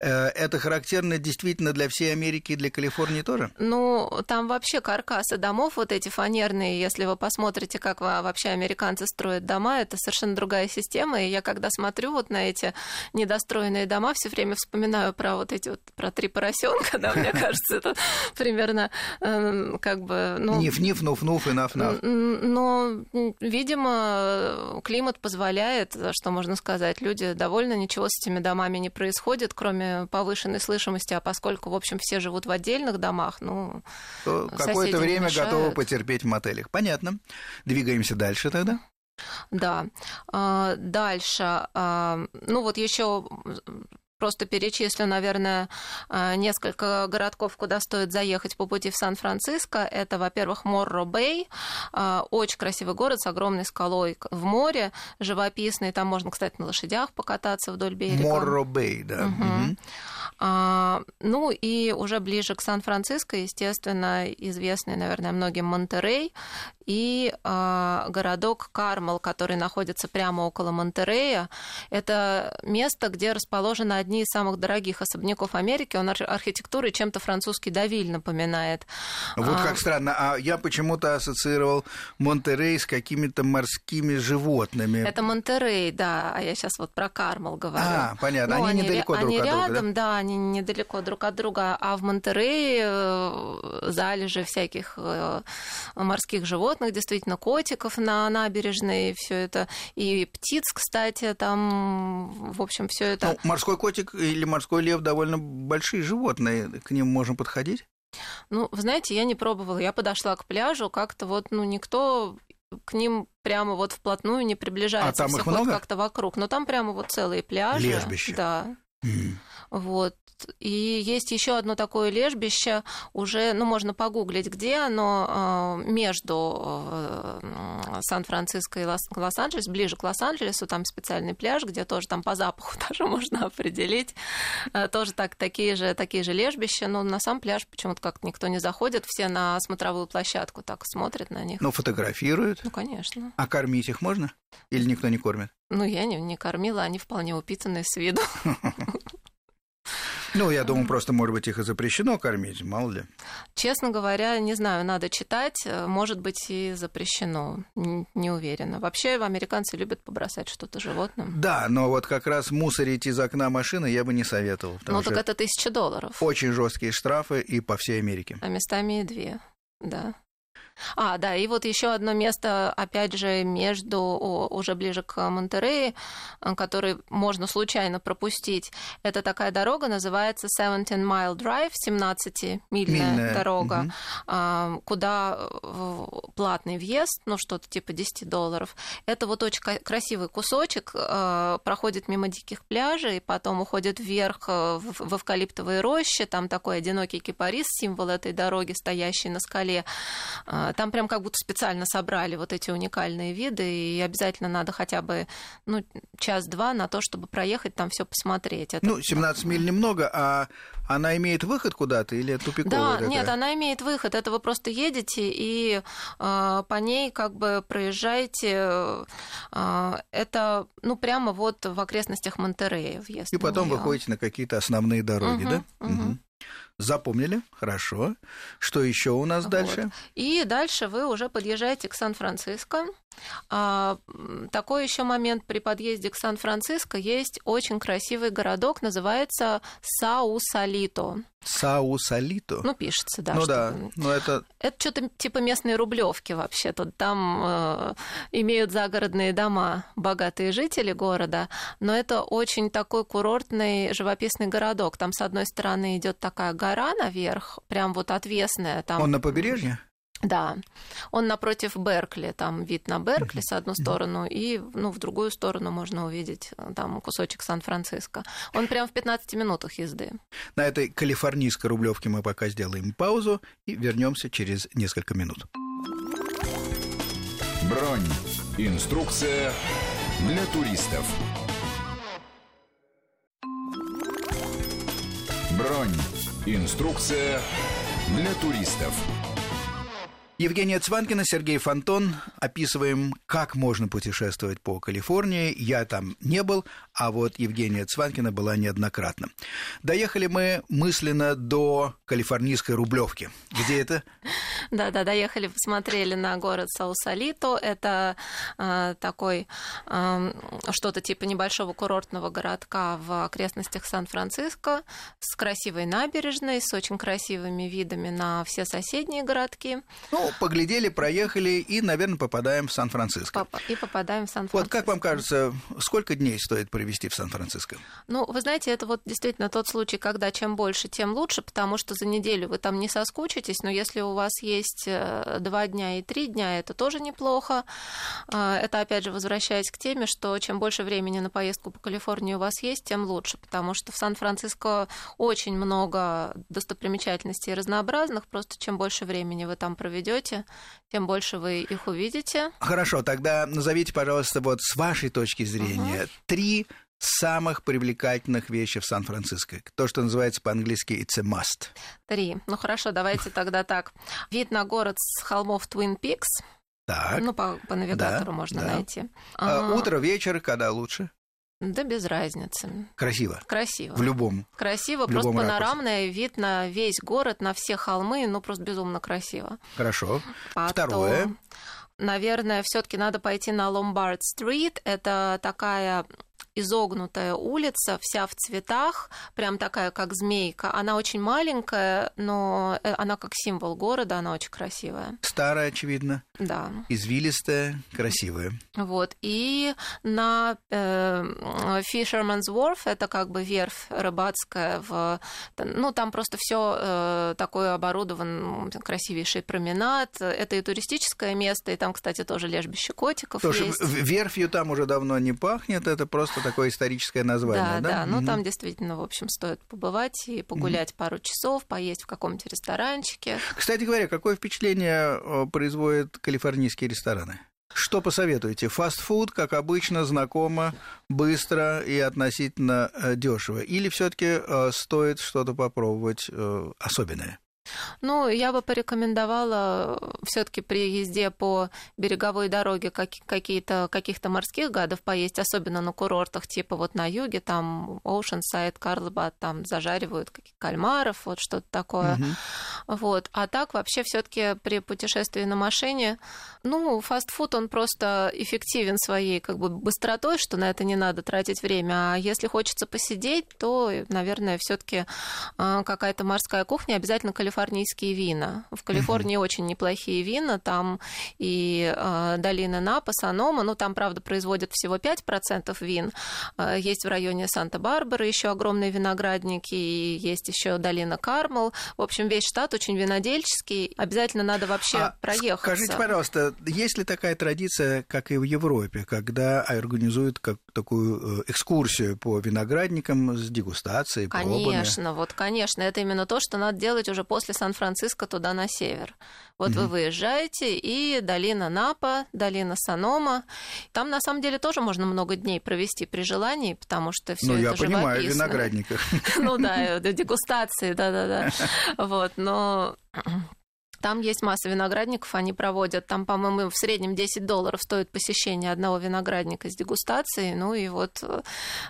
[0.01, 3.51] Э, это характерно действительно для всей Америки и для Калифорнии тоже?
[3.59, 9.45] Ну, там вообще каркасы домов вот эти фанерные, если вы посмотрите, как вообще американцы строят
[9.45, 12.73] дома, это совершенно другая система, и я когда смотрю вот на эти
[13.13, 17.75] недостроенные дома, все время вспоминаю про вот эти вот, про три поросенка, да, мне кажется,
[17.75, 17.93] это
[18.35, 20.37] примерно эм, как бы...
[20.39, 21.99] Ну, Ниф-ниф, нуф-нуф и наф-наф.
[22.01, 23.03] Но,
[23.41, 29.88] видимо, климат позволяет, что можно сказать, люди довольны, ничего с этими домами не происходит, кроме
[30.11, 33.81] повышенной слышимости, а поскольку, в общем, все живут в отдельных домах, ну,
[34.23, 35.51] какое-то время мешают.
[35.51, 36.69] готовы потерпеть в мотелях.
[36.69, 37.19] Понятно.
[37.65, 38.79] Двигаемся дальше тогда.
[39.51, 39.87] Да.
[40.31, 41.67] А, дальше.
[41.73, 43.27] А, ну вот еще
[44.19, 45.69] просто перечислю, наверное,
[46.09, 49.79] а, несколько городков, куда стоит заехать по пути в Сан-Франциско.
[49.79, 51.47] Это, во-первых, Морро-Бэй,
[52.29, 55.91] очень красивый город с огромной скалой в море, живописный.
[55.91, 58.23] Там можно, кстати, на лошадях покататься вдоль берега.
[58.23, 59.25] Морро-Бэй, да.
[59.25, 59.43] Угу.
[59.43, 59.75] Угу.
[60.39, 66.33] А, ну и уже ближе к Сан-Франциско, естественно, известный, наверное, многим Монтерей
[66.89, 71.47] и а, городок Кармел, который находится прямо около Монтерея.
[71.91, 75.97] Это место, где расположены одни из самых дорогих особняков Америки.
[75.97, 78.87] Он архитектурой чем-то французский Давиль напоминает.
[79.37, 79.63] Вот а...
[79.63, 80.15] как странно.
[80.17, 81.85] А я почему-то ассоциировал
[82.17, 85.07] Монтерей с какими-то морскими животными.
[85.07, 86.33] Это Монтерей, да.
[86.35, 87.85] А я сейчас вот про Кармел говорю.
[87.85, 88.57] А, понятно.
[88.57, 89.93] Ну, они, они недалеко они друг рядом, от друга, да?
[89.93, 95.41] да, они недалеко друг от друга, а в Монтерее э, залежи всяких э,
[95.93, 103.05] морских животных, действительно котиков на набережной, все это, и птиц, кстати, там, в общем, все
[103.05, 103.37] это.
[103.43, 107.85] Ну, морской котик или морской лев довольно большие животные, к ним можем подходить?
[108.49, 109.77] Ну, вы знаете, я не пробовала.
[109.77, 112.37] Я подошла к пляжу, как-то вот, ну, никто
[112.85, 115.25] к ним прямо вот вплотную не приближается.
[115.25, 115.71] А там их много?
[115.71, 116.37] как-то вокруг.
[116.37, 117.87] Но там прямо вот целые пляжи.
[117.87, 118.33] Лежбище.
[118.33, 118.75] Да.
[119.03, 119.33] Mm.
[119.71, 120.15] Вот.
[120.59, 127.99] И есть еще одно такое лежбище, уже, ну, можно погуглить, где оно а, между э,
[128.01, 133.05] Сан-Франциско и Лос-Анджелес, ближе к Лос-Анджелесу, там специальный пляж, где тоже там по запаху даже
[133.05, 134.15] можно определить.
[134.73, 138.47] Э, тоже так, такие, же, такие же лежбища, но на сам пляж почему-то как-то никто
[138.47, 141.61] не заходит, все на смотровую площадку так смотрят на них.
[141.61, 142.61] Ну, фотографируют?
[142.63, 143.31] Ну, конечно.
[143.35, 144.31] А кормить их можно?
[144.69, 145.49] Или никто не кормит?
[145.69, 148.21] Ну, я не, не кормила, они вполне упитанные с виду.
[150.35, 153.03] Ну, я думаю, просто, может быть, их и запрещено кормить, мало ли.
[153.55, 155.67] Честно говоря, не знаю, надо читать.
[155.87, 157.63] Может быть, и запрещено.
[157.75, 158.79] Не уверена.
[158.79, 161.41] Вообще, американцы любят побросать что-то животным.
[161.41, 164.79] Да, но вот как раз мусорить из окна машины я бы не советовал.
[164.87, 166.21] Ну, так это тысяча долларов.
[166.21, 168.37] Очень жесткие штрафы и по всей Америке.
[168.41, 169.39] А местами и две,
[169.79, 170.13] да.
[170.95, 175.93] А, да, и вот еще одно место, опять же, между, уже ближе к Монтерее,
[176.41, 178.71] э, который можно случайно пропустить.
[179.03, 183.91] Это такая дорога, называется 17 Mile Drive, 17-мильная дорога,
[184.27, 184.81] угу.
[184.85, 188.75] куда э, платный въезд, ну, что-то типа 10 долларов.
[189.05, 195.81] Это вот очень красивый кусочек, э, проходит мимо диких пляжей, потом уходит вверх в эвкалиптовые
[195.81, 199.85] рощи, там такой одинокий кипарис, символ этой дороги, стоящий на скале
[200.45, 205.01] а, там прям как будто специально собрали вот эти уникальные виды, и обязательно надо хотя
[205.01, 205.27] бы
[205.65, 205.83] ну,
[206.17, 208.73] час-два на то, чтобы проехать там все посмотреть.
[208.73, 208.85] Это...
[208.85, 210.47] Ну, 17 миль немного, а
[210.87, 212.79] она имеет выход куда-то или тупиковая?
[212.79, 213.09] Да, такая?
[213.09, 214.15] нет, она имеет выход.
[214.15, 215.81] Это вы просто едете и
[216.19, 219.05] э, по ней как бы проезжаете.
[219.51, 223.03] Э, это, ну, прямо вот в окрестностях Монтерея.
[223.31, 225.63] И потом вы ходите на какие-то основные дороги, угу, да?
[225.79, 226.17] Угу.
[226.77, 227.41] Запомнили?
[227.51, 228.15] Хорошо.
[228.57, 229.51] Что еще у нас вот.
[229.51, 229.91] дальше?
[230.15, 232.85] И дальше вы уже подъезжаете к Сан-Франциско.
[233.49, 233.97] А,
[234.51, 241.23] такой еще момент при подъезде к Сан-Франциско есть очень красивый городок, называется Сау-Салито.
[241.43, 242.61] Сау-Салито?
[242.63, 243.33] Ну, пишется, да.
[243.33, 244.43] Ну да, но это...
[244.59, 246.73] Это что-то типа местной рублевки вообще.
[246.73, 247.93] Тут там э,
[248.33, 254.97] имеют загородные дома богатые жители города, но это очень такой курортный живописный городок.
[254.97, 258.83] Там, с одной стороны, идет такая гора наверх, прям вот отвесная.
[258.83, 259.01] Там...
[259.01, 259.79] Он на побережье?
[260.21, 260.57] Да,
[261.11, 265.71] он напротив Беркли, там вид на Беркли с одну сторону, и ну, в другую сторону
[265.71, 268.23] можно увидеть э, там кусочек Сан-Франциско.
[268.53, 270.11] Он прям в 15 минутах езды.
[270.57, 275.45] На этой калифорнийской рублевке мы пока сделаем паузу и вернемся через несколько минут.
[277.69, 278.07] Бронь.
[278.57, 279.53] Инструкция
[280.27, 281.05] для туристов.
[285.57, 285.95] Бронь.
[286.45, 287.41] Инструкция
[288.15, 288.93] для туристов.
[290.39, 292.15] Евгения Цванкина, Сергей Фонтон.
[292.39, 295.53] Описываем, как можно путешествовать по Калифорнии.
[295.53, 299.27] Я там не был, а вот Евгения Цванкина была неоднократно.
[299.83, 303.29] Доехали мы мысленно до калифорнийской Рублевки.
[303.51, 304.03] Где это?
[304.71, 307.59] Да, да, доехали, посмотрели на город Саусалито.
[307.61, 308.15] Это
[308.57, 309.45] э, такой
[309.87, 310.33] э,
[310.71, 314.83] что-то типа небольшого курортного городка в окрестностях Сан-Франциско
[315.19, 319.79] с красивой набережной, с очень красивыми видами на все соседние городки.
[320.13, 323.47] Ну, поглядели, проехали и, наверное, попадаем в Сан-Франциско.
[323.67, 324.57] И попадаем в Сан-Франциско.
[324.57, 327.77] Вот как вам кажется, сколько дней стоит провести в Сан-Франциско?
[328.07, 331.95] Ну, вы знаете, это вот действительно тот случай, когда чем больше, тем лучше, потому что
[331.95, 336.03] за неделю вы там не соскучитесь, но если у вас есть э, два дня и
[336.03, 337.63] три дня, это тоже неплохо.
[338.31, 342.35] Э, это, опять же, возвращаясь к теме, что чем больше времени на поездку по Калифорнии
[342.35, 344.87] у вас есть, тем лучше, потому что в Сан-Франциско
[345.17, 350.45] очень много достопримечательностей разнообразных, просто чем больше времени вы там проведете, живете,
[350.91, 352.51] тем больше вы их увидите.
[352.59, 356.11] Хорошо, тогда назовите, пожалуйста, вот с вашей точки зрения угу.
[356.25, 359.61] три самых привлекательных вещей в Сан-Франциско.
[359.75, 361.69] То, что называется по-английски «it's a must».
[362.07, 362.37] Три.
[362.47, 363.93] Ну хорошо, давайте тогда так.
[364.31, 366.27] Вид на город с холмов Твин Пикс.
[366.85, 367.21] Так.
[367.21, 368.67] Ну, по, по навигатору да, можно да.
[368.73, 369.03] найти.
[369.35, 371.11] А, утро, вечер, когда лучше?
[371.59, 372.69] Да без разницы.
[372.95, 373.41] Красиво.
[373.45, 373.93] Красиво.
[373.93, 374.45] В любом.
[374.55, 376.21] Красиво, в просто любом панорамный ракурсе.
[376.21, 379.57] вид на весь город, на все холмы, ну просто безумно красиво.
[379.75, 380.21] Хорошо.
[380.53, 381.35] Потом, Второе.
[381.97, 384.79] Наверное, все-таки надо пойти на Ломбард-стрит.
[384.85, 386.05] Это такая
[386.55, 390.73] изогнутая улица, вся в цветах, прям такая, как змейка.
[390.73, 395.17] Она очень маленькая, но э, она как символ города, она очень красивая.
[395.21, 396.23] Старая, очевидно.
[396.37, 396.71] Да.
[396.89, 398.51] Извилистая, красивая.
[398.75, 399.15] Вот.
[399.21, 399.73] И
[400.03, 401.23] на э,
[401.93, 405.19] Fisherman's Wharf, это как бы верфь рыбацкая, в,
[405.57, 410.21] ну, там просто все э, такое оборудован, красивейший променад.
[410.21, 413.81] Это и туристическое место, и там, кстати, тоже лежбище котиков Слушай, есть.
[413.81, 417.81] верфью там уже давно не пахнет, это просто такое историческое название, да?
[417.81, 422.07] Да, да, ну там действительно, в общем, стоит побывать и погулять пару часов, поесть в
[422.07, 423.39] каком-нибудь ресторанчике.
[423.55, 427.39] Кстати говоря, какое впечатление э, производят калифорнийские рестораны?
[427.73, 428.67] Что посоветуете?
[428.67, 430.73] Фастфуд, как обычно, знакомо,
[431.07, 433.59] быстро и относительно э, дешево.
[433.59, 436.29] Или все-таки э, стоит что-то попробовать
[436.79, 437.39] особенное?
[438.01, 445.39] Ну, я бы порекомендовала все-таки при езде по береговой дороге какие-то каких-то морских гадов поесть,
[445.39, 451.39] особенно на курортах, типа вот на юге, там Oceanside, Карлбад, там зажаривают каких кальмаров, вот
[451.39, 452.15] что-то такое.
[452.15, 452.25] Угу.
[452.87, 453.29] Вот.
[453.33, 456.17] А так вообще все-таки при путешествии на машине,
[456.63, 461.61] ну, фастфуд, он просто эффективен своей как бы быстротой, что на это не надо тратить
[461.61, 462.13] время.
[462.13, 465.05] А если хочется посидеть, то, наверное, все-таки
[465.57, 468.65] а, какая-то морская кухня, обязательно калифорнийские вина.
[468.71, 469.41] В Калифорнии mm-hmm.
[469.41, 470.99] очень неплохие вина, там
[471.39, 476.11] и э, долина Напа, Санома, ну там, правда, производят всего 5% вин.
[476.57, 481.73] Э, есть в районе Санта-Барбары еще огромные виноградники, и есть еще долина Кармел.
[481.97, 483.93] В общем, весь штат очень винодельческий.
[483.97, 485.75] Обязательно надо вообще а проехаться.
[485.75, 491.43] Скажите, пожалуйста, есть ли такая традиция, как и в Европе, когда организуют как такую э,
[491.47, 494.63] экскурсию по виноградникам с дегустацией, пробами?
[494.63, 495.81] Конечно, вот, конечно.
[495.81, 499.15] Это именно то, что надо делать уже после Сан-Франциско туда на север.
[499.57, 499.81] Вот угу.
[499.81, 503.43] вы выезжаете, и долина Напа, долина Санома.
[503.91, 507.53] Там, на самом деле, тоже можно много дней провести при желании, потому что все ну,
[507.55, 509.01] это я понимаю, виноградниках.
[509.37, 511.49] Ну да, дегустации, да-да-да.
[511.97, 512.95] Вот, но
[514.01, 516.07] там есть масса виноградников, они проводят.
[516.07, 520.55] Там, по-моему, в среднем 10 долларов стоит посещение одного виноградника с дегустацией.
[520.55, 521.41] Ну и вот э,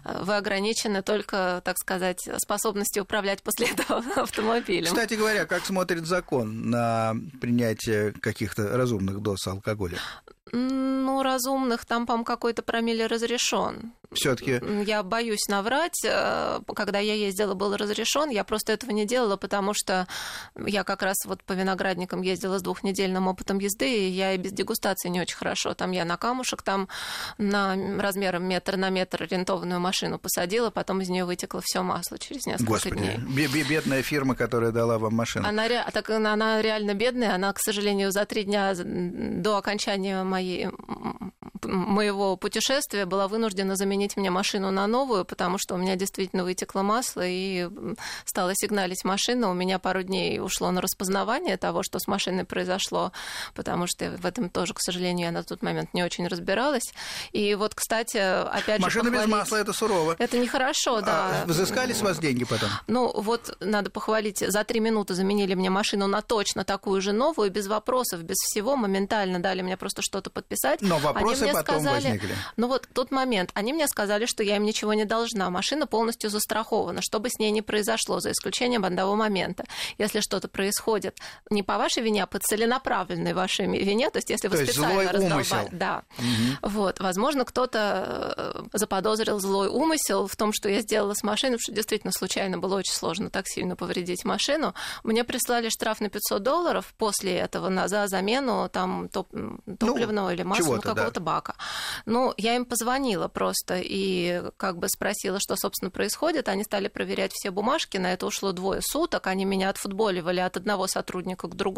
[0.04, 4.86] вы ограничены только, так сказать, способностью управлять после этого автомобилем.
[4.86, 9.98] Кстати говоря, как смотрит закон на принятие каких-то разумных доз алкоголя?
[10.52, 13.94] Ну, разумных, там, по-моему, какой-то промилле разрешен.
[14.12, 14.60] Все-таки.
[14.86, 16.04] Я боюсь наврать.
[16.04, 18.30] Э, когда я ездила, был разрешен.
[18.30, 20.08] Я просто этого не делала, потому что
[20.56, 21.54] я как раз вот по
[22.00, 25.74] виноградникам ездила с двухнедельным опытом езды, и я и без дегустации не очень хорошо.
[25.74, 26.88] Там я на камушек, там
[27.38, 32.46] на размером метр на метр ориентованную машину посадила, потом из нее вытекло все масло через
[32.46, 33.64] несколько Господи, дней.
[33.64, 35.48] бедная фирма, которая дала вам машину.
[35.48, 37.36] Она, так, она реально бедная.
[37.36, 40.70] Она, к сожалению, за три дня до окончания моей,
[41.64, 46.82] моего путешествия была вынуждена заменить мне машину на новую, потому что у меня действительно вытекло
[46.82, 47.70] масло и
[48.26, 49.50] стала сигналить машина.
[49.50, 53.12] У меня пару дней ушло на распознавание того, что с машиной произошло,
[53.56, 56.94] потому что в этом тоже, к сожалению, я на тот момент не очень разбиралась.
[57.32, 59.12] И вот, кстати, опять Машина же...
[59.12, 60.16] Машина без масла— это сурово.
[60.20, 61.44] Это нехорошо, да.
[61.44, 62.70] А взыскали с вас деньги потом?
[62.88, 67.52] Ну, вот надо похвалить, за три минуты заменили мне машину на точно такую же новую,
[67.52, 70.82] без вопросов, без всего, моментально дали мне просто что-то что-то подписать.
[70.82, 72.36] Но вопросы они мне потом сказали, возникли.
[72.58, 73.52] Ну вот тот момент.
[73.54, 75.50] Они мне сказали, что я им ничего не должна.
[75.50, 79.66] Машина полностью застрахована, что бы с ней ни произошло, за исключением одного момента.
[79.98, 81.18] Если что-то происходит
[81.50, 85.12] не по вашей вине, а по целенаправленной вашей вине, то есть если вы то специально
[85.12, 85.70] раздолбали...
[85.72, 86.04] Да.
[86.18, 86.70] Угу.
[86.70, 87.00] Вот.
[87.00, 91.72] Возможно, кто-то э, заподозрил злой умысел в том, что я сделала с машиной, потому что
[91.72, 94.74] действительно случайно было очень сложно так сильно повредить машину.
[95.04, 99.30] Мне прислали штраф на 500 долларов после этого на, за замену там топ,
[99.80, 101.22] топливного ну, или масло ну, какого-то да.
[101.22, 101.56] бака.
[102.06, 106.50] Ну, я им позвонила просто и как бы спросила, что, собственно, происходит.
[106.50, 107.98] Они стали проверять все бумажки.
[107.98, 109.28] На это ушло двое суток.
[109.28, 111.69] Они меня отфутболивали от одного сотрудника к другому.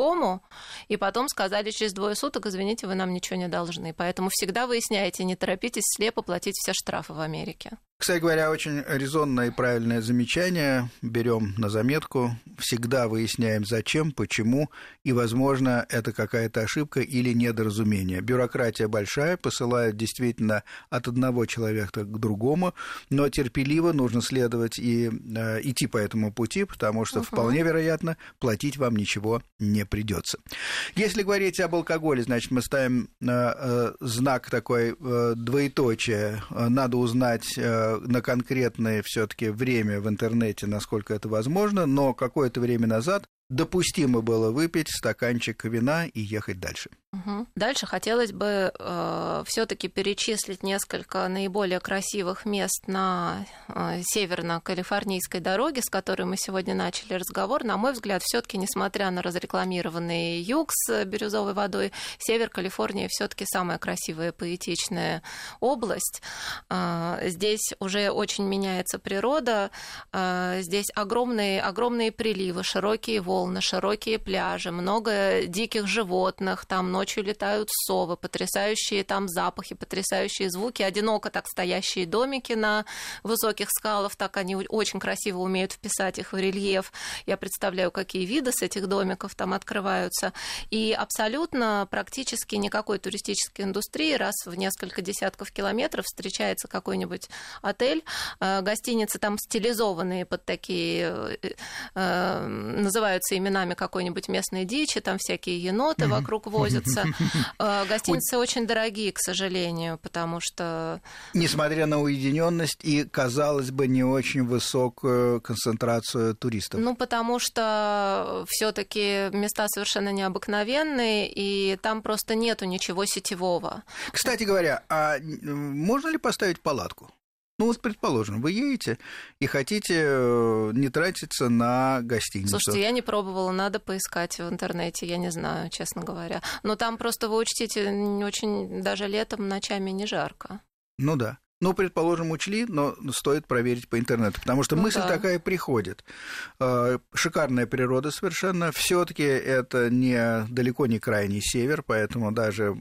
[0.88, 3.93] И потом сказали через двое суток, извините, вы нам ничего не должны.
[3.93, 7.71] Поэтому всегда выясняйте, не торопитесь слепо платить все штрафы в Америке.
[8.02, 10.90] Кстати говоря, очень резонное и правильное замечание.
[11.04, 12.36] Берем на заметку.
[12.58, 14.72] Всегда выясняем, зачем, почему.
[15.04, 18.22] И, возможно, это какая-то ошибка или недоразумение.
[18.22, 22.74] Бюрократия большая, посылает действительно от одного человека к другому,
[23.12, 27.26] но терпеливо нужно следовать и э, идти по этому пути, потому что uh-huh.
[27.26, 30.40] вполне вероятно платить вам ничего не придется.
[30.96, 36.42] Если говорить об алкоголе, значит, мы ставим э, э, знак такой э, двоеточие.
[36.50, 42.88] Надо узнать э, на конкретное все-таки время в интернете, насколько это возможно, но какое-то время
[42.88, 46.89] назад допустимо было выпить стаканчик вина и ехать дальше.
[47.56, 55.89] Дальше хотелось бы э, все-таки перечислить несколько наиболее красивых мест на э, северно-калифорнийской дороге, с
[55.89, 57.65] которой мы сегодня начали разговор.
[57.65, 63.78] На мой взгляд, все-таки, несмотря на разрекламированный юг с бирюзовой водой, север Калифорнии все-таки самая
[63.78, 65.21] красивая поэтичная
[65.60, 66.21] область.
[66.69, 69.71] Э, здесь уже очень меняется природа,
[70.13, 77.70] э, здесь огромные, огромные приливы, широкие волны, широкие пляжи, много диких животных, там ночью летают
[77.72, 82.86] совы, потрясающие там запахи, потрясающие звуки, одиноко так стоящие домики на
[83.24, 86.94] высоких скалах, так они очень красиво умеют вписать их в рельеф.
[87.26, 90.32] Я представляю, какие виды с этих домиков там открываются.
[90.70, 94.14] И абсолютно практически никакой туристической индустрии.
[94.14, 97.30] Раз в несколько десятков километров встречается какой-нибудь
[97.64, 98.04] отель,
[98.39, 101.49] э, гостиницы там стилизованные под такие, э,
[101.95, 106.91] э, называются именами какой-нибудь местной дичи, там всякие еноты вокруг возятся.
[107.60, 111.02] Гостиницы очень дорогие, к сожалению, потому что...
[111.34, 116.80] Несмотря на уединенность и, казалось бы, не очень высокую концентрацию туристов.
[116.80, 123.84] Ну, потому что все таки места совершенно необыкновенные, и там просто нету ничего сетевого.
[124.12, 127.12] Кстати говоря, а можно ли поставить палатку?
[127.62, 128.97] Ну вот, предположим, вы едете
[129.39, 132.49] и хотите э, не тратиться на гостиницу.
[132.59, 136.41] Слушайте, я не пробовала, надо поискать в интернете, я не знаю, честно говоря.
[136.64, 137.88] Но там просто вы учтите,
[138.26, 140.62] очень даже летом ночами не жарко.
[140.97, 141.38] Ну да.
[141.62, 145.07] Ну, предположим, учли, но стоит проверить по интернету, потому что ну, мысль да.
[145.07, 146.03] такая приходит.
[146.59, 148.72] А, шикарная природа совершенно.
[148.72, 152.76] Все-таки это не далеко не крайний север, поэтому даже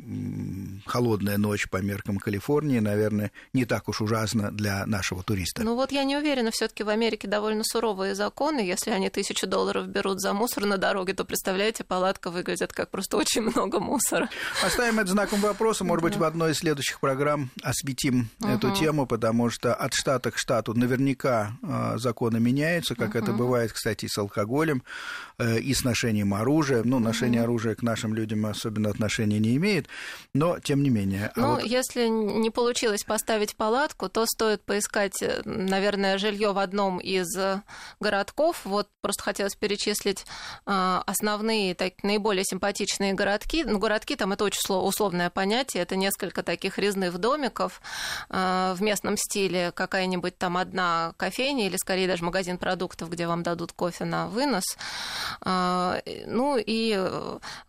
[0.86, 5.62] холодная ночь по меркам Калифорнии, наверное, не так уж ужасно для нашего туриста.
[5.62, 8.60] Ну вот я не уверена, все-таки в Америке довольно суровые законы.
[8.60, 13.18] Если они тысячу долларов берут за мусор на дороге, то представляете, палатка выглядит как просто
[13.18, 14.30] очень много мусора.
[14.64, 15.84] Оставим это знаком вопроса.
[15.84, 20.38] Может быть, в одной из следующих программ осветим эту тему, потому что от штата к
[20.38, 24.82] штату наверняка э, законы меняются, как это бывает, кстати, и с алкоголем,
[25.38, 26.82] э, и с ношением оружия.
[26.84, 29.86] Ну, ношение оружия к нашим людям особенно отношения не имеет,
[30.34, 31.32] но тем не менее.
[31.36, 31.64] А ну, вот...
[31.64, 37.26] если не получилось поставить палатку, то стоит поискать, э, наверное, жилье в одном из
[38.00, 38.60] городков.
[38.64, 40.24] Вот просто хотелось перечислить
[40.64, 43.64] основные, так, наиболее симпатичные городки.
[43.64, 47.80] Ну, городки там это очень условное понятие, это несколько таких резных домиков
[48.74, 53.72] в местном стиле какая-нибудь там одна кофейня или скорее даже магазин продуктов, где вам дадут
[53.72, 54.64] кофе на вынос.
[55.42, 56.98] А, ну и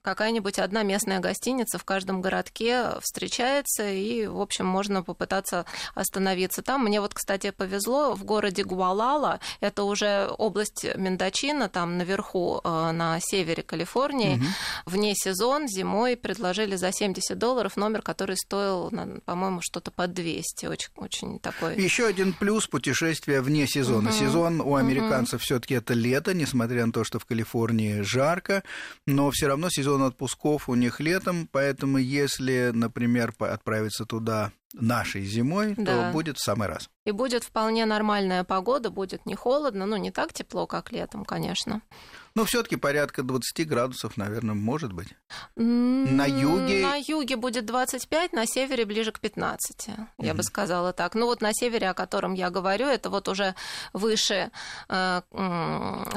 [0.01, 5.65] какая-нибудь одна местная гостиница в каждом городке встречается, и, в общем, можно попытаться
[5.95, 6.83] остановиться там.
[6.83, 13.19] Мне вот, кстати, повезло в городе Гуалала, это уже область Мендочина, там наверху э, на
[13.19, 14.45] севере Калифорнии, угу.
[14.85, 18.91] вне сезон, зимой предложили за 70 долларов номер, который стоил,
[19.25, 20.65] по-моему, что-то под 200.
[20.95, 21.75] Очень очень такой.
[21.77, 24.09] Еще один плюс путешествия вне сезона.
[24.09, 24.17] Угу.
[24.17, 25.43] Сезон у американцев угу.
[25.43, 28.63] все-таки это лето, несмотря на то, что в Калифорнии жарко,
[29.05, 35.73] но все равно сезон отпусков у них летом, поэтому если, например, отправиться туда нашей зимой,
[35.77, 36.07] да.
[36.07, 36.89] то будет в самый раз.
[37.05, 41.81] И будет вполне нормальная погода, будет не холодно, ну не так тепло, как летом, конечно.
[42.33, 45.09] Ну, все-таки порядка 20 градусов, наверное, может быть.
[45.55, 46.81] На юге...
[46.85, 50.33] На юге будет 25, на севере ближе к 15, я mm-hmm.
[50.33, 51.15] бы сказала так.
[51.15, 53.53] Ну, вот на севере, о котором я говорю, это вот уже
[53.91, 54.49] выше
[54.87, 55.21] э,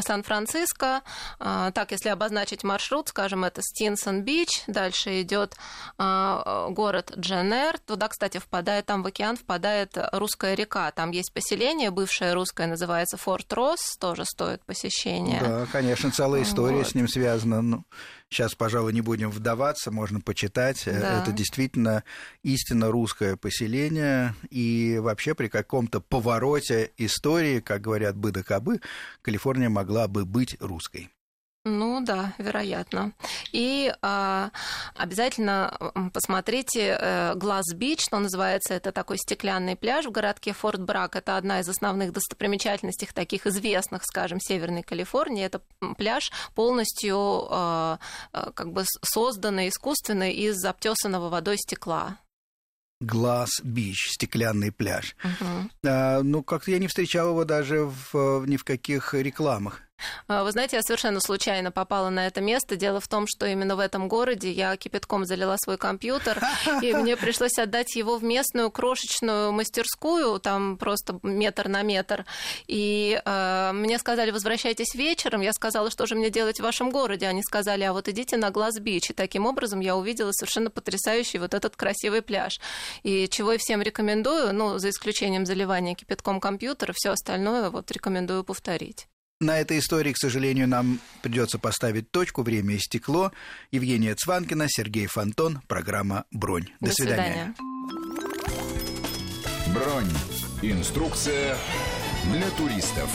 [0.01, 1.03] Сан-Франциско.
[1.41, 5.57] Э, так, если обозначить маршрут, скажем, это Стинсон-Бич, дальше идет
[5.99, 7.79] э, город Дженер.
[7.81, 10.91] Туда, кстати, впадает, там в океан впадает русская река.
[10.93, 15.41] Там есть поселение, бывшее русское, называется Форт Росс, тоже стоит посещения.
[15.41, 16.89] Да, конечно конечно, целая история вот.
[16.89, 17.63] с ним связана.
[17.63, 17.85] Ну,
[18.29, 20.87] сейчас, пожалуй, не будем вдаваться, можно почитать.
[20.87, 21.23] Э, да.
[21.23, 22.05] Это действительно
[22.43, 24.35] истинно русское поселение.
[24.51, 28.81] И вообще при каком-то повороте истории, как говорят бы да кабы,
[29.23, 31.11] Калифорния могла бы быть русской.
[31.67, 33.13] Ну да, вероятно.
[33.51, 34.51] И а,
[34.95, 41.17] обязательно посмотрите э, Глаз Бич, что называется, это такой стеклянный пляж в городке Форт Брак.
[41.17, 45.43] Это одна из основных достопримечательностей, таких известных, скажем, Северной Калифорнии.
[45.43, 45.63] Это
[45.97, 47.17] пляж полностью
[47.51, 47.99] а,
[48.33, 52.19] как бы созданный искусственно из обтесанного водой стекла.
[53.01, 55.17] Глаз Бич, стеклянный пляж.
[55.25, 55.71] Угу.
[55.87, 59.84] А, ну, как-то я не встречал его даже в, ни в каких рекламах.
[60.27, 62.77] А, вы знаете, я совершенно случайно попала на это место.
[62.77, 66.43] Дело в том, что именно в этом городе я кипятком залила свой компьютер,
[66.83, 72.25] и мне пришлось отдать его в местную крошечную мастерскую, там просто метр на метр.
[72.67, 75.41] И э, мне сказали, возвращайтесь вечером.
[75.43, 77.27] Я сказала, что же мне делать в вашем городе?
[77.27, 79.11] Они сказали, а вот идите на Глаз-Бич.
[79.11, 82.61] И таким образом я увидела совершенно потрясающий вот этот красивый пляж.
[83.03, 88.45] И чего я всем рекомендую, ну, за исключением заливания кипятком компьютера, все остальное вот рекомендую
[88.45, 89.07] повторить.
[89.45, 92.43] На этой истории, к сожалению, нам придется поставить точку.
[92.43, 93.31] Время истекло.
[93.73, 95.61] Евгения Цванкина, Сергей Фонтон.
[95.69, 96.69] Программа «Бронь».
[96.81, 97.55] До, До свидания.
[97.55, 97.55] свидания.
[99.75, 100.11] «Бронь».
[100.63, 101.59] Инструкция
[102.33, 103.11] для туристов.